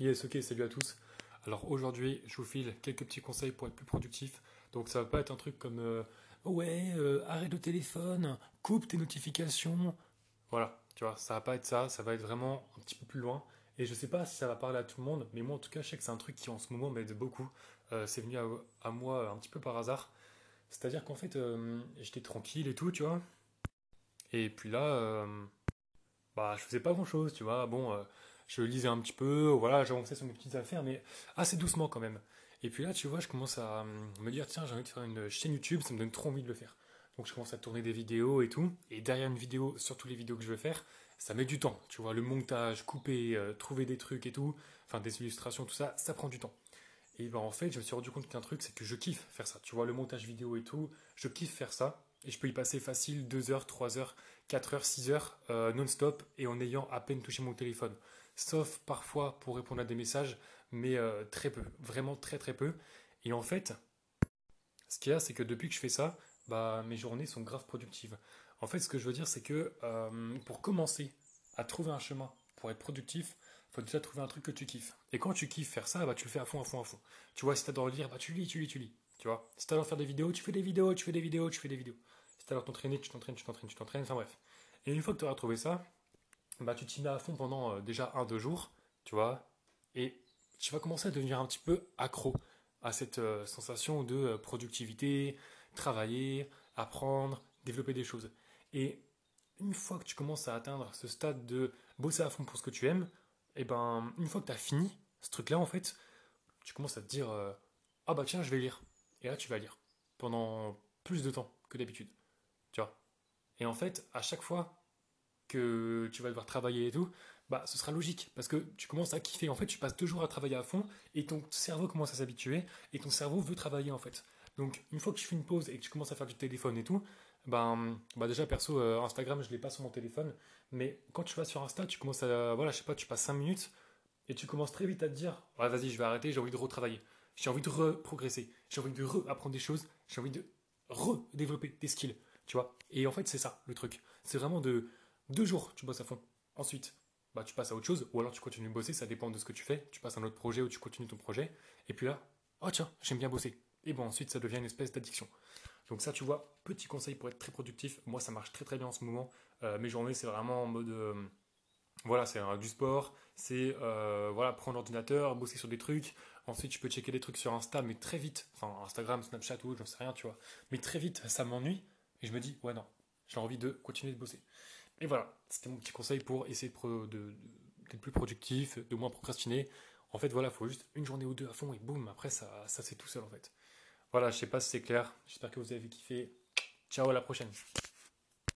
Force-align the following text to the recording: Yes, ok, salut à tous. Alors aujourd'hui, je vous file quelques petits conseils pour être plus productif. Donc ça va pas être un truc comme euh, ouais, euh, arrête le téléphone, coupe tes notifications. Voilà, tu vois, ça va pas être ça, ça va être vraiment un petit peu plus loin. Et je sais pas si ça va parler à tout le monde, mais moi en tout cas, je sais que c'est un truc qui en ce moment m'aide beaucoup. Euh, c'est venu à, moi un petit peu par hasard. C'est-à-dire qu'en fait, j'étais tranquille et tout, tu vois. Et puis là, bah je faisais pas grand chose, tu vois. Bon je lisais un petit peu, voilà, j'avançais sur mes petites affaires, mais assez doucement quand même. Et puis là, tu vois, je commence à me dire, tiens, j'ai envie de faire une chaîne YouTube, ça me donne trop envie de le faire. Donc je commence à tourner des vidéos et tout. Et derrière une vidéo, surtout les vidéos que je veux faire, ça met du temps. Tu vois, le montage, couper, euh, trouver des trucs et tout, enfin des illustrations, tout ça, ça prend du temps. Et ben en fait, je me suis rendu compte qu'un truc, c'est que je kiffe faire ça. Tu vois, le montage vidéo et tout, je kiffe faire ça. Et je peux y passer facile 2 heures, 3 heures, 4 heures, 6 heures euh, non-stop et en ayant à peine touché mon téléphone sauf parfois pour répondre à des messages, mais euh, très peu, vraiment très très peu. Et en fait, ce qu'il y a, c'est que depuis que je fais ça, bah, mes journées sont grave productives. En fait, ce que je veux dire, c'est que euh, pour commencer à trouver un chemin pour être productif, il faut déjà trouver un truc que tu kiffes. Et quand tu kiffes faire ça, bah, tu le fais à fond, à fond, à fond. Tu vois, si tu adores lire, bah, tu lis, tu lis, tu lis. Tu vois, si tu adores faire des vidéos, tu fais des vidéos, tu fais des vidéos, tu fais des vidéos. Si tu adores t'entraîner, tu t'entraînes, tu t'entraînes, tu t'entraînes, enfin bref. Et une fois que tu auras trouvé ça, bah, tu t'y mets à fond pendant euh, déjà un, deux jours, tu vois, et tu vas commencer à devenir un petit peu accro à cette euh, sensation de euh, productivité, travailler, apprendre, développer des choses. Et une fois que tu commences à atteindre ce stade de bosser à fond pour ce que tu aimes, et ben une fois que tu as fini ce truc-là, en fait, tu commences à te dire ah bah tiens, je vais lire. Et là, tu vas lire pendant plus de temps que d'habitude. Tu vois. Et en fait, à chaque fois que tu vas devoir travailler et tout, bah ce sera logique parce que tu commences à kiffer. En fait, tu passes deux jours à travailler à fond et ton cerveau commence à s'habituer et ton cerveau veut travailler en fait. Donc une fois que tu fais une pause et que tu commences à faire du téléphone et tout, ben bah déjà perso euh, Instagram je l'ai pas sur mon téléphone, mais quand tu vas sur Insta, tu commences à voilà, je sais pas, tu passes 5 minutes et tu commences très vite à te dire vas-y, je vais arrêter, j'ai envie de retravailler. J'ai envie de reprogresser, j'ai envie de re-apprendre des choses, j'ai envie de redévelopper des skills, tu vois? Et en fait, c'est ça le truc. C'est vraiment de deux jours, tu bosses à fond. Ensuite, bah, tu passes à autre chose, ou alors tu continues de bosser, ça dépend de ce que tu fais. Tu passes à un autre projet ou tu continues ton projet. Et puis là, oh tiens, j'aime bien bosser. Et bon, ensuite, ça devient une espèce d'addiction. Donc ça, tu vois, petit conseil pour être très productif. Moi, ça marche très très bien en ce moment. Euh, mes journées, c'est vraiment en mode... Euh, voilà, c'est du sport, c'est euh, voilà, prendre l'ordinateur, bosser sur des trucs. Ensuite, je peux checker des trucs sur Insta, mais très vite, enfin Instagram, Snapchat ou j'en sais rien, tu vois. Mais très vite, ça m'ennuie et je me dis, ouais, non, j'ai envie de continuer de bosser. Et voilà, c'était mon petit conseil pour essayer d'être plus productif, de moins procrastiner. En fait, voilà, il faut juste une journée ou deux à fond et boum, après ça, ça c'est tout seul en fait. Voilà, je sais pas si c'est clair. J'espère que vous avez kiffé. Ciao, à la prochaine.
Yes, 0.00 0.24
ok, 0.24 0.38
salut 0.42 0.62
à 0.62 0.68
tous. 0.68 0.96
Alors 1.44 1.68
aujourd'hui, 1.72 2.22
je 2.24 2.36
vous 2.36 2.44
file 2.44 2.72
quelques 2.82 3.04
petits 3.04 3.20
conseils 3.20 3.50
pour 3.50 3.66
être 3.66 3.74
plus 3.74 3.84
productif. 3.84 4.40
Donc 4.70 4.88
ça 4.88 5.02
va 5.02 5.08
pas 5.08 5.18
être 5.18 5.32
un 5.32 5.36
truc 5.36 5.58
comme 5.58 5.80
euh, 5.80 6.04
ouais, 6.44 6.92
euh, 6.96 7.24
arrête 7.26 7.50
le 7.50 7.58
téléphone, 7.58 8.38
coupe 8.62 8.86
tes 8.86 8.96
notifications. 8.96 9.96
Voilà, 10.52 10.80
tu 10.94 11.02
vois, 11.02 11.16
ça 11.16 11.34
va 11.34 11.40
pas 11.40 11.56
être 11.56 11.64
ça, 11.64 11.88
ça 11.88 12.04
va 12.04 12.14
être 12.14 12.22
vraiment 12.22 12.68
un 12.76 12.80
petit 12.82 12.94
peu 12.94 13.06
plus 13.06 13.18
loin. 13.18 13.42
Et 13.76 13.86
je 13.86 13.94
sais 13.94 14.06
pas 14.06 14.24
si 14.24 14.36
ça 14.36 14.46
va 14.46 14.54
parler 14.54 14.78
à 14.78 14.84
tout 14.84 15.00
le 15.00 15.04
monde, 15.04 15.26
mais 15.32 15.42
moi 15.42 15.56
en 15.56 15.58
tout 15.58 15.70
cas, 15.70 15.82
je 15.82 15.88
sais 15.88 15.96
que 15.96 16.04
c'est 16.04 16.12
un 16.12 16.16
truc 16.16 16.36
qui 16.36 16.48
en 16.48 16.60
ce 16.60 16.72
moment 16.72 16.90
m'aide 16.90 17.12
beaucoup. 17.18 17.50
Euh, 17.90 18.06
c'est 18.06 18.20
venu 18.20 18.38
à, 18.38 18.90
moi 18.92 19.30
un 19.30 19.36
petit 19.38 19.48
peu 19.48 19.58
par 19.58 19.76
hasard. 19.76 20.12
C'est-à-dire 20.70 21.04
qu'en 21.04 21.16
fait, 21.16 21.36
j'étais 21.96 22.20
tranquille 22.20 22.68
et 22.68 22.74
tout, 22.76 22.92
tu 22.92 23.02
vois. 23.02 23.20
Et 24.32 24.48
puis 24.48 24.70
là, 24.70 25.26
bah 26.36 26.54
je 26.56 26.62
faisais 26.62 26.80
pas 26.80 26.92
grand 26.92 27.04
chose, 27.06 27.32
tu 27.32 27.42
vois. 27.42 27.66
Bon 27.66 27.98
je 28.48 28.62
lisais 28.62 28.88
un 28.88 28.98
petit 28.98 29.12
peu, 29.12 29.46
voilà, 29.48 29.84
j'avançais 29.84 30.14
sur 30.14 30.26
mes 30.26 30.32
petites 30.32 30.56
affaires, 30.56 30.82
mais 30.82 31.02
assez 31.36 31.56
doucement 31.56 31.86
quand 31.86 32.00
même. 32.00 32.18
Et 32.64 32.70
puis 32.70 32.82
là, 32.82 32.92
tu 32.92 33.06
vois, 33.06 33.20
je 33.20 33.28
commence 33.28 33.58
à 33.58 33.84
me 34.20 34.30
dire, 34.30 34.46
tiens, 34.46 34.66
j'ai 34.66 34.72
envie 34.74 34.82
de 34.82 34.88
faire 34.88 35.04
une 35.04 35.28
chaîne 35.28 35.52
YouTube, 35.52 35.82
ça 35.82 35.94
me 35.94 35.98
donne 35.98 36.10
trop 36.10 36.30
envie 36.30 36.42
de 36.42 36.48
le 36.48 36.54
faire. 36.54 36.76
Donc 37.16 37.26
je 37.26 37.34
commence 37.34 37.52
à 37.52 37.58
tourner 37.58 37.82
des 37.82 37.92
vidéos 37.92 38.42
et 38.42 38.48
tout. 38.48 38.72
Et 38.90 39.00
derrière 39.00 39.28
une 39.28 39.38
vidéo, 39.38 39.76
surtout 39.78 40.08
les 40.08 40.14
vidéos 40.14 40.36
que 40.36 40.42
je 40.42 40.48
veux 40.48 40.56
faire, 40.56 40.84
ça 41.18 41.34
met 41.34 41.44
du 41.44 41.60
temps. 41.60 41.78
Tu 41.88 42.00
vois, 42.00 42.14
le 42.14 42.22
montage, 42.22 42.84
couper, 42.84 43.36
euh, 43.36 43.52
trouver 43.52 43.84
des 43.84 43.98
trucs 43.98 44.26
et 44.26 44.32
tout, 44.32 44.56
enfin 44.86 45.00
des 45.00 45.20
illustrations, 45.20 45.64
tout 45.64 45.74
ça, 45.74 45.94
ça 45.98 46.14
prend 46.14 46.28
du 46.28 46.38
temps. 46.38 46.52
Et 47.18 47.28
ben 47.28 47.40
en 47.40 47.50
fait, 47.50 47.72
je 47.72 47.78
me 47.78 47.82
suis 47.82 47.94
rendu 47.94 48.10
compte 48.10 48.28
qu'un 48.28 48.40
truc, 48.40 48.62
c'est 48.62 48.74
que 48.74 48.84
je 48.84 48.94
kiffe 48.94 49.26
faire 49.32 49.46
ça. 49.46 49.58
Tu 49.62 49.74
vois, 49.74 49.84
le 49.84 49.92
montage 49.92 50.24
vidéo 50.24 50.56
et 50.56 50.62
tout, 50.62 50.90
je 51.16 51.28
kiffe 51.28 51.52
faire 51.52 51.72
ça. 51.72 52.04
Et 52.24 52.30
je 52.30 52.38
peux 52.38 52.48
y 52.48 52.52
passer 52.52 52.80
facile 52.80 53.28
2 53.28 53.50
heures, 53.50 53.66
3 53.66 53.98
heures, 53.98 54.16
4 54.48 54.74
heures, 54.74 54.84
6 54.84 55.10
heures 55.10 55.38
euh, 55.50 55.72
non-stop 55.72 56.22
et 56.36 56.46
en 56.46 56.60
ayant 56.60 56.88
à 56.90 57.00
peine 57.00 57.20
touché 57.22 57.42
mon 57.42 57.54
téléphone 57.54 57.94
sauf 58.38 58.78
parfois 58.86 59.38
pour 59.40 59.56
répondre 59.56 59.80
à 59.80 59.84
des 59.84 59.96
messages, 59.96 60.38
mais 60.70 60.96
euh, 60.96 61.24
très 61.24 61.50
peu, 61.50 61.62
vraiment 61.80 62.16
très 62.16 62.38
très 62.38 62.54
peu. 62.54 62.74
Et 63.24 63.32
en 63.32 63.42
fait, 63.42 63.74
ce 64.88 64.98
qu'il 64.98 65.10
y 65.10 65.14
a, 65.14 65.20
c'est 65.20 65.34
que 65.34 65.42
depuis 65.42 65.68
que 65.68 65.74
je 65.74 65.80
fais 65.80 65.88
ça, 65.88 66.16
bah, 66.46 66.84
mes 66.86 66.96
journées 66.96 67.26
sont 67.26 67.42
grave 67.42 67.66
productives. 67.66 68.16
En 68.60 68.66
fait, 68.66 68.78
ce 68.78 68.88
que 68.88 68.98
je 68.98 69.04
veux 69.04 69.12
dire, 69.12 69.26
c'est 69.26 69.42
que 69.42 69.72
euh, 69.82 70.38
pour 70.46 70.60
commencer 70.60 71.12
à 71.56 71.64
trouver 71.64 71.90
un 71.90 71.98
chemin 71.98 72.32
pour 72.56 72.70
être 72.70 72.78
productif, 72.78 73.36
il 73.70 73.74
faut 73.74 73.82
déjà 73.82 74.00
trouver 74.00 74.22
un 74.22 74.28
truc 74.28 74.44
que 74.44 74.50
tu 74.52 74.66
kiffes. 74.66 74.96
Et 75.12 75.18
quand 75.18 75.32
tu 75.32 75.48
kiffes 75.48 75.70
faire 75.70 75.88
ça, 75.88 76.06
bah, 76.06 76.14
tu 76.14 76.24
le 76.24 76.30
fais 76.30 76.38
à 76.38 76.44
fond, 76.44 76.60
à 76.60 76.64
fond, 76.64 76.80
à 76.80 76.84
fond. 76.84 77.00
Tu 77.34 77.44
vois, 77.44 77.56
si 77.56 77.64
tu 77.64 77.70
adores 77.70 77.88
lire, 77.88 78.08
bah, 78.08 78.18
tu 78.18 78.32
lis, 78.32 78.46
tu 78.46 78.60
lis, 78.60 78.68
tu 78.68 78.78
lis. 78.78 78.94
Tu 79.18 79.26
vois, 79.26 79.50
si 79.56 79.66
tu 79.66 79.74
adores 79.74 79.86
faire 79.86 79.98
des 79.98 80.06
vidéos, 80.06 80.30
tu 80.30 80.42
fais 80.44 80.52
des 80.52 80.62
vidéos, 80.62 80.94
tu 80.94 81.04
fais 81.04 81.12
des 81.12 81.20
vidéos, 81.20 81.50
tu 81.50 81.58
fais 81.58 81.68
des 81.68 81.76
vidéos. 81.76 81.96
Si 82.38 82.46
tu 82.46 82.52
adores 82.52 82.64
t'entraîner, 82.64 83.00
tu 83.00 83.10
t'entraînes, 83.10 83.34
tu 83.34 83.44
t'entraînes, 83.44 83.68
tu 83.68 83.74
t'entraînes, 83.74 84.02
enfin 84.02 84.14
bref. 84.14 84.38
Et 84.86 84.92
une 84.92 85.02
fois 85.02 85.12
que 85.12 85.18
tu 85.18 85.24
auras 85.24 85.34
trouvé 85.34 85.56
ça, 85.56 85.84
bah, 86.60 86.74
tu 86.74 86.86
t'y 86.86 87.02
mets 87.02 87.08
à 87.08 87.18
fond 87.18 87.34
pendant 87.34 87.72
euh, 87.74 87.80
déjà 87.80 88.12
un, 88.14 88.24
deux 88.24 88.38
jours, 88.38 88.72
tu 89.04 89.14
vois, 89.14 89.48
et 89.94 90.20
tu 90.58 90.72
vas 90.72 90.80
commencer 90.80 91.08
à 91.08 91.10
devenir 91.10 91.38
un 91.38 91.46
petit 91.46 91.58
peu 91.58 91.88
accro 91.98 92.34
à 92.82 92.92
cette 92.92 93.18
euh, 93.18 93.46
sensation 93.46 94.02
de 94.02 94.16
euh, 94.16 94.38
productivité, 94.38 95.36
travailler, 95.74 96.50
apprendre, 96.76 97.42
développer 97.64 97.94
des 97.94 98.04
choses. 98.04 98.30
Et 98.72 99.02
une 99.60 99.74
fois 99.74 99.98
que 99.98 100.04
tu 100.04 100.14
commences 100.14 100.48
à 100.48 100.54
atteindre 100.54 100.94
ce 100.94 101.08
stade 101.08 101.46
de 101.46 101.72
bosser 101.98 102.22
à 102.22 102.30
fond 102.30 102.44
pour 102.44 102.56
ce 102.56 102.62
que 102.62 102.70
tu 102.70 102.86
aimes, 102.86 103.08
et 103.56 103.64
ben 103.64 104.12
une 104.18 104.26
fois 104.26 104.40
que 104.40 104.46
tu 104.46 104.52
as 104.52 104.56
fini 104.56 104.96
ce 105.20 105.30
truc-là, 105.30 105.58
en 105.58 105.66
fait, 105.66 105.96
tu 106.64 106.74
commences 106.74 106.96
à 106.96 107.02
te 107.02 107.08
dire 107.08 107.28
ah 108.06 108.14
bah 108.14 108.24
tiens, 108.24 108.42
je 108.42 108.50
vais 108.50 108.58
lire. 108.58 108.82
Et 109.22 109.26
là, 109.26 109.36
tu 109.36 109.48
vas 109.48 109.58
lire 109.58 109.78
pendant 110.16 110.78
plus 111.02 111.22
de 111.24 111.30
temps 111.30 111.52
que 111.68 111.76
d'habitude. 111.76 112.08
Tu 112.70 112.80
vois. 112.80 112.96
Et 113.58 113.66
en 113.66 113.74
fait, 113.74 114.08
à 114.12 114.22
chaque 114.22 114.42
fois 114.42 114.77
que 115.48 116.08
tu 116.12 116.22
vas 116.22 116.28
devoir 116.28 116.46
travailler 116.46 116.88
et 116.88 116.90
tout, 116.90 117.10
bah 117.50 117.62
ce 117.66 117.78
sera 117.78 117.92
logique 117.92 118.30
parce 118.34 118.48
que 118.48 118.56
tu 118.76 118.88
commences 118.88 119.14
à 119.14 119.20
kiffer. 119.20 119.48
En 119.48 119.54
fait, 119.54 119.66
tu 119.66 119.78
passes 119.78 119.96
deux 119.96 120.06
jours 120.06 120.22
à 120.22 120.28
travailler 120.28 120.56
à 120.56 120.62
fond 120.62 120.84
et 121.14 121.26
ton 121.26 121.42
cerveau 121.50 121.88
commence 121.88 122.12
à 122.12 122.16
s'habituer 122.16 122.64
et 122.92 122.98
ton 122.98 123.10
cerveau 123.10 123.40
veut 123.40 123.54
travailler 123.54 123.90
en 123.90 123.98
fait. 123.98 124.24
Donc 124.58 124.84
une 124.92 125.00
fois 125.00 125.12
que 125.12 125.18
tu 125.18 125.26
fais 125.26 125.36
une 125.36 125.44
pause 125.44 125.68
et 125.68 125.76
que 125.78 125.82
tu 125.82 125.90
commences 125.90 126.12
à 126.12 126.16
faire 126.16 126.26
du 126.26 126.34
téléphone 126.34 126.76
et 126.76 126.84
tout, 126.84 127.02
ben 127.46 127.98
bah 128.16 128.28
déjà 128.28 128.46
perso 128.46 128.78
euh, 128.78 129.00
Instagram 129.00 129.42
je 129.42 129.50
l'ai 129.50 129.58
pas 129.58 129.70
sur 129.70 129.82
mon 129.82 129.90
téléphone, 129.90 130.34
mais 130.72 131.00
quand 131.12 131.22
tu 131.22 131.34
vas 131.36 131.44
sur 131.44 131.62
Insta, 131.62 131.86
tu 131.86 131.98
commences 131.98 132.22
à 132.22 132.54
voilà, 132.54 132.70
je 132.70 132.78
sais 132.78 132.84
pas, 132.84 132.94
tu 132.94 133.06
passes 133.06 133.22
5 133.22 133.34
minutes 133.34 133.70
et 134.28 134.34
tu 134.34 134.46
commences 134.46 134.72
très 134.72 134.86
vite 134.86 135.02
à 135.02 135.08
te 135.08 135.14
dire 135.14 135.42
vas-y, 135.56 135.90
je 135.90 135.98
vais 135.98 136.04
arrêter, 136.04 136.32
j'ai 136.32 136.40
envie 136.40 136.50
de 136.50 136.56
retravailler. 136.56 137.00
J'ai 137.38 137.50
envie 137.50 137.62
de 137.62 137.68
reprogresser, 137.68 138.52
j'ai 138.68 138.80
envie 138.80 138.92
de 138.92 139.04
re-apprendre 139.04 139.52
des 139.52 139.60
choses, 139.60 139.86
j'ai 140.08 140.20
envie 140.20 140.32
de 140.32 140.44
redévelopper 140.88 141.76
des 141.80 141.86
skills, 141.86 142.16
tu 142.46 142.56
vois? 142.56 142.76
Et 142.90 143.06
en 143.06 143.12
fait, 143.12 143.28
c'est 143.28 143.38
ça 143.38 143.62
le 143.66 143.74
truc. 143.74 144.02
C'est 144.24 144.38
vraiment 144.38 144.60
de 144.60 144.90
deux 145.28 145.44
jours, 145.44 145.74
tu 145.74 145.86
bosses 145.86 146.00
à 146.00 146.04
fond. 146.04 146.20
Ensuite, 146.54 146.94
bah, 147.34 147.44
tu 147.44 147.54
passes 147.54 147.72
à 147.72 147.74
autre 147.74 147.86
chose, 147.86 148.08
ou 148.12 148.20
alors 148.20 148.32
tu 148.32 148.40
continues 148.40 148.68
de 148.68 148.74
bosser, 148.74 148.92
ça 148.92 149.06
dépend 149.06 149.30
de 149.30 149.38
ce 149.38 149.44
que 149.44 149.52
tu 149.52 149.62
fais. 149.62 149.88
Tu 149.92 150.00
passes 150.00 150.16
à 150.16 150.20
un 150.20 150.24
autre 150.24 150.34
projet 150.34 150.62
ou 150.62 150.68
tu 150.68 150.78
continues 150.78 151.08
ton 151.08 151.16
projet. 151.16 151.52
Et 151.88 151.94
puis 151.94 152.06
là, 152.06 152.20
oh 152.60 152.70
tiens, 152.70 152.90
j'aime 153.02 153.18
bien 153.18 153.28
bosser. 153.28 153.62
Et 153.84 153.92
bon, 153.92 154.04
ensuite, 154.04 154.30
ça 154.30 154.40
devient 154.40 154.58
une 154.58 154.64
espèce 154.64 154.92
d'addiction. 154.92 155.28
Donc 155.88 156.02
ça, 156.02 156.12
tu 156.12 156.24
vois, 156.24 156.58
petit 156.64 156.86
conseil 156.86 157.14
pour 157.14 157.28
être 157.28 157.38
très 157.38 157.52
productif. 157.52 158.00
Moi, 158.06 158.20
ça 158.20 158.32
marche 158.32 158.52
très 158.52 158.64
très 158.64 158.76
bien 158.76 158.86
en 158.86 158.92
ce 158.92 159.04
moment. 159.04 159.30
Euh, 159.62 159.78
mes 159.78 159.88
journées, 159.88 160.14
c'est 160.14 160.26
vraiment 160.26 160.62
en 160.62 160.66
mode... 160.66 160.88
Euh, 160.88 161.14
voilà, 162.04 162.26
c'est 162.26 162.40
du 162.58 162.68
sport, 162.68 163.14
c'est 163.34 163.76
euh, 163.80 164.30
voilà, 164.32 164.52
prendre 164.52 164.76
l'ordinateur, 164.76 165.34
bosser 165.34 165.58
sur 165.58 165.68
des 165.68 165.78
trucs. 165.78 166.14
Ensuite, 166.46 166.72
je 166.72 166.78
peux 166.78 166.88
checker 166.88 167.10
des 167.10 167.20
trucs 167.20 167.36
sur 167.36 167.52
Insta, 167.52 167.82
mais 167.82 167.94
très 167.94 168.18
vite, 168.18 168.48
enfin 168.54 168.84
Instagram, 168.84 169.22
Snapchat 169.22 169.58
ou 169.64 169.74
j'en 169.74 169.84
sais 169.84 169.96
rien, 169.98 170.12
tu 170.12 170.26
vois. 170.26 170.38
Mais 170.70 170.78
très 170.78 170.98
vite, 170.98 171.20
ça 171.26 171.44
m'ennuie 171.44 171.82
et 172.22 172.26
je 172.26 172.32
me 172.32 172.40
dis, 172.40 172.56
ouais, 172.62 172.72
non, 172.72 172.84
j'ai 173.26 173.40
envie 173.40 173.58
de 173.58 173.70
continuer 173.70 174.12
de 174.12 174.18
bosser. 174.18 174.40
Et 175.00 175.06
voilà, 175.06 175.32
c'était 175.48 175.68
mon 175.68 175.76
petit 175.76 175.92
conseil 175.92 176.18
pour 176.20 176.46
essayer 176.46 176.68
d'être 176.70 178.00
plus 178.00 178.12
productif, 178.12 178.78
de 178.78 178.96
moins 178.96 179.10
procrastiner. 179.10 179.68
En 180.12 180.18
fait, 180.18 180.28
voilà, 180.28 180.48
il 180.48 180.54
faut 180.54 180.68
juste 180.68 180.86
une 180.94 181.04
journée 181.04 181.24
ou 181.24 181.34
deux 181.34 181.48
à 181.48 181.52
fond 181.52 181.72
et 181.72 181.78
boum, 181.78 182.08
après 182.08 182.30
ça, 182.30 182.64
ça 182.66 182.82
c'est 182.82 182.96
tout 182.96 183.08
seul 183.08 183.22
en 183.22 183.28
fait. 183.28 183.52
Voilà, 184.10 184.30
je 184.30 184.38
sais 184.38 184.46
pas 184.46 184.60
si 184.60 184.70
c'est 184.70 184.80
clair. 184.80 185.14
J'espère 185.26 185.50
que 185.50 185.60
vous 185.60 185.72
avez 185.72 185.88
kiffé. 185.88 186.32
Ciao, 186.88 187.08
à 187.10 187.12
la 187.12 187.20
prochaine. 187.20 187.50